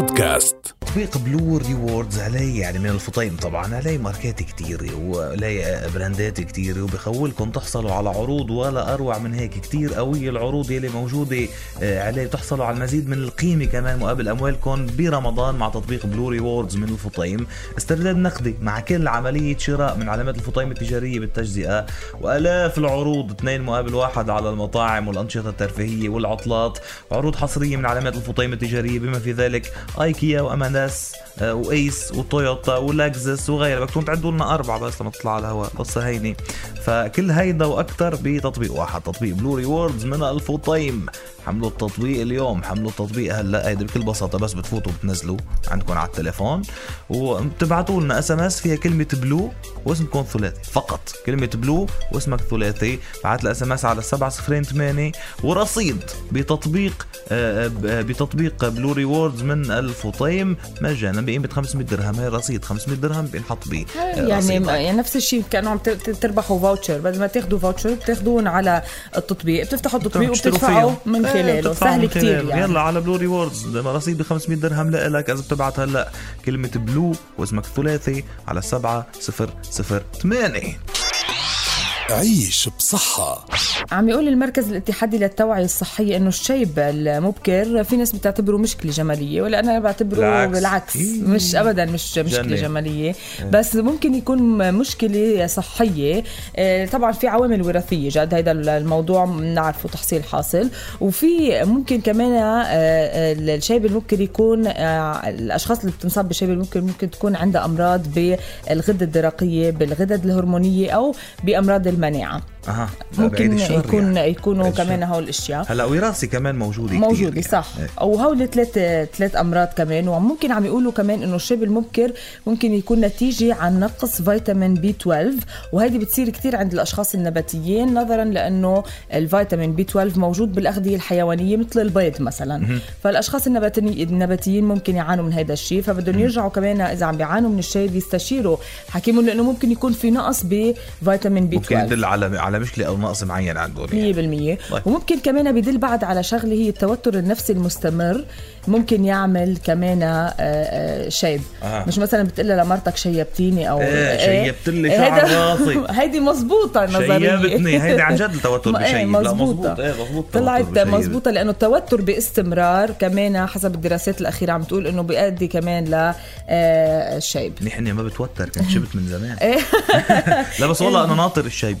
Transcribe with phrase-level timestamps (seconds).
[0.00, 0.80] بودكاست.
[0.90, 7.50] تطبيق Blue Rewards عليه يعني من الفطيم طبعا عليه ماركات كتيرة وعليه براندات كتيرة وبخولكم
[7.50, 11.48] تحصلوا على عروض ولا أروع من هيك كتير قوية العروض يلي موجودة
[11.82, 16.76] آه، عليه تحصلوا على المزيد من القيمة كمان مقابل أموالكم برمضان مع تطبيق Blue Rewards
[16.76, 17.46] من الفطيم
[17.78, 21.86] استرداد نقدي مع كل عملية شراء من علامات الفطيم التجارية بالتجزئة.
[22.20, 26.78] وآلاف العروض اثنين مقابل واحد على المطاعم والأنشطة الترفيهية والعطلات.
[27.12, 31.69] عروض حصرية من علامات الفطيم التجارية بما في ذلك ايكيا وأم أند أس آه، و
[31.69, 33.84] Ace وتويوتا ولكزس وغيرها.
[33.84, 35.68] بدكم تعدوا لنا أربعة بس لما تطلع على الهواء.
[35.68, 36.36] قصه هيني.
[36.84, 41.06] فكل هيدا وأكثر بتطبيق واحد تطبيق Blue Rewards من الفطيم
[41.46, 43.68] حملوا التطبيق اليوم حملوا التطبيق هلا.
[43.68, 45.36] هيدا بكل بساطة بس بتفوتوا بتنزلوا
[45.68, 46.62] عندكم على التليفون.
[47.10, 49.50] وبتبعتوا لنا SMS فيها كلمة بلو
[49.84, 50.70] واسمكم ثلاثي.
[50.70, 51.00] فقط.
[51.26, 52.98] كلمة بلو واسمك ثلاثي.
[53.24, 55.12] بعت ال SMS على 708
[55.42, 62.20] ورصيد بتطبيق آه، آه، بتطبيق Blue Rewards من الفطيم مجانا بقيمه 500 درهم.
[62.20, 65.78] هي رصيد 500 درهم بينحط به يعني, يعني نفس الشيء كانوا عم
[66.20, 68.82] تربحوا voucher بدل ما تاخذوا voucher بتاخذون على
[69.16, 69.66] التطبيق.
[69.66, 71.74] بتفتحوا التطبيق وبتدفعوا من إيه، خلاله.
[71.74, 72.62] سهل كثير يعني.
[72.62, 76.08] يلا على Blue Rewards رصيد ب 500 درهم لك إذا بتبعت هلأ
[76.44, 80.78] كلمة بلو واسمك الثلاثي على 7008
[82.12, 83.46] عيش بصحة
[83.92, 89.58] عم يقول المركز الاتحادي للتوعية الصحية إنه الشيب المبكر في ناس بتعتبره مشكلة جمالية ولا
[89.60, 90.96] أنا بعتبره بالعكس, بالعكس.
[90.96, 91.22] إيه.
[91.22, 92.56] مش ابدا مش مشكلة جنة.
[92.56, 93.50] جمالية إيه.
[93.50, 96.24] بس ممكن يكون مشكلة صحية
[96.56, 102.62] آه، طبعا في عوامل وراثية جد هذا الموضوع بنعرفه تحصيل حاصل وفي ممكن كمان آه،
[102.62, 109.70] آه، الشيب المبكر يكون الأشخاص اللي بتنصاب بالشيب المبكر ممكن تكون عندها أمراض بالغدة الدرقية
[109.70, 114.30] بالغدد الهرمونية أو بأمراض المناعة أها ممكن يكون يعني.
[114.30, 115.64] يكونوا كمان هول الأشياء.
[115.68, 117.68] هلا وراثي كمان موجوده موجوده صح.
[117.78, 117.90] يعني.
[118.00, 118.72] وهول ثلاث
[119.16, 122.12] ثلاث أمراض كمان وممكن عم يقولوا كمان إنه الشيب المبكر
[122.46, 125.32] ممكن يكون نتيجة عن نقص فيتامين B12
[125.72, 128.82] وهذه بتصير كثير عند الأشخاص النباتيين نظرا لأنه
[129.14, 132.80] الفيتامين B12 موجود بالأغذية الحيوانية مثل البيض مثلا.
[133.02, 137.96] فالأشخاص النباتيين ممكن يعانوا من هذا الشيء فبدهم يرجعوا كمان إذا عم بيعانوا من الشيب
[137.96, 138.56] يستشيروا
[138.88, 143.22] حكيمهم لأنه ممكن يكون في نقص بفيتامين B12 ممكن يدل على على مشكلة أو نقص
[143.22, 144.56] معين عندهم يعني.
[144.56, 144.86] 100% طيب.
[144.86, 148.24] وممكن كمان بدل بعد على شغلة هي التوتر النفسي المستمر.
[148.68, 151.40] ممكن يعمل كمان آه، آه، شيب.
[151.62, 151.84] آه.
[151.88, 155.82] مش مثلا بتقول لمرتك شيبتيني أو إيه شيبت لي شعر راسي.
[156.00, 157.82] هيدي مزبوطه النظريه شيبتني.
[157.82, 158.84] هيدي عن جد التوتر بشيب.
[158.84, 159.76] إيه مزبوطة.
[159.82, 165.48] إيه مزبوط طلعت مزبوطه لأنه التوتر باستمرار كمان حسب الدراسات الأخيرة عم تقول إنه بيؤدي
[165.48, 166.14] كمان ل
[166.48, 169.36] الشيب منيح ما بتوتر كنت شبت من زمان.
[170.60, 171.78] لا بس والله أنا ناطر الشيب.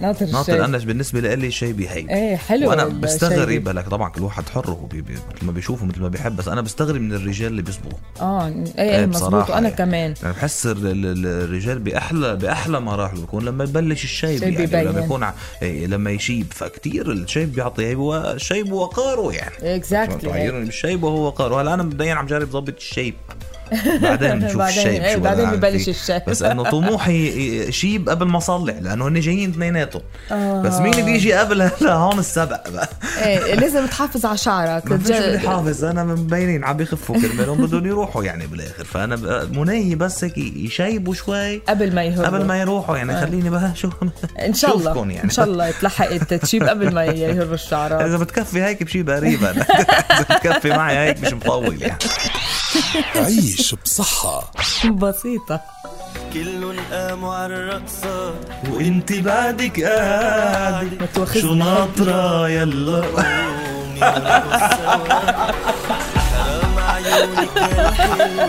[0.00, 4.48] ناطر ناطر أنا بالنسبة لي شيء بهي إيه حلو وأنا بستغرب لك طبعا كل واحد
[4.48, 7.98] حر هو مثل ما بيشوفه مثل ما بيحب بس أنا بستغرب من الرجال اللي بيصبغوا.
[8.20, 9.70] آه إيه, إيه مزبوط وأنا يعني.
[9.70, 10.14] كمان.
[10.22, 14.84] يعني بحس الرجال باحلى بأحلى مراحله بيكون لما يبلش الشيب يعني بيبين.
[14.84, 15.26] لما يكون
[15.62, 16.46] إيه لما يشيب.
[16.50, 19.76] فكتير الشيب بيعطي هو الشيب وقاره يعني.
[19.76, 21.62] exactly بالشيب وهو وقاره.
[21.62, 23.14] هلا أنا مبدئيا عم جرب ظبط الشيب
[24.02, 26.22] بعدين بنشوف الشيب إيه بعدين ببلش الشيب.
[26.26, 30.02] بس إنه طموحي شيب قبل ما اصلع لأنه هن جايين اثنيناتهم.
[30.32, 30.62] آه.
[30.62, 32.88] بس مين بيجي قبل هلا هون السبق بقى؟
[33.24, 34.90] إيه لازم تحافظ على شعرك.
[34.90, 38.84] ما فيش بدي حافظ أنا مبينين عم بيخفوا كرمالهم بدهم يروحوا يعني بالآخر.
[38.84, 41.56] فأنا مناي بس هيك يشيبوا شوي.
[41.56, 42.26] قبل ما يهربوا.
[42.26, 43.20] قبل ما يروحوا يعني آه.
[43.20, 43.90] خليني بقى شو
[44.46, 44.96] إن شاء الله.
[44.96, 45.24] يعني.
[45.24, 48.00] إن شاء الله تلحقت تشيب قبل ما يهربوا الشعرات.
[48.00, 49.50] إذا بتكفي هيك بشيب قريبا.
[50.12, 51.98] إذا بتكفي معي هيك مش مطول يعني.
[53.16, 54.50] عيش بصحة.
[54.90, 55.60] بسيطة.
[56.32, 58.34] كل قاموا على الرقصة
[58.72, 61.08] وانت بعدك قاعد.
[61.40, 63.04] شو ناطرة يلا.
[66.36, 68.46] حرام عيونك يا حلوة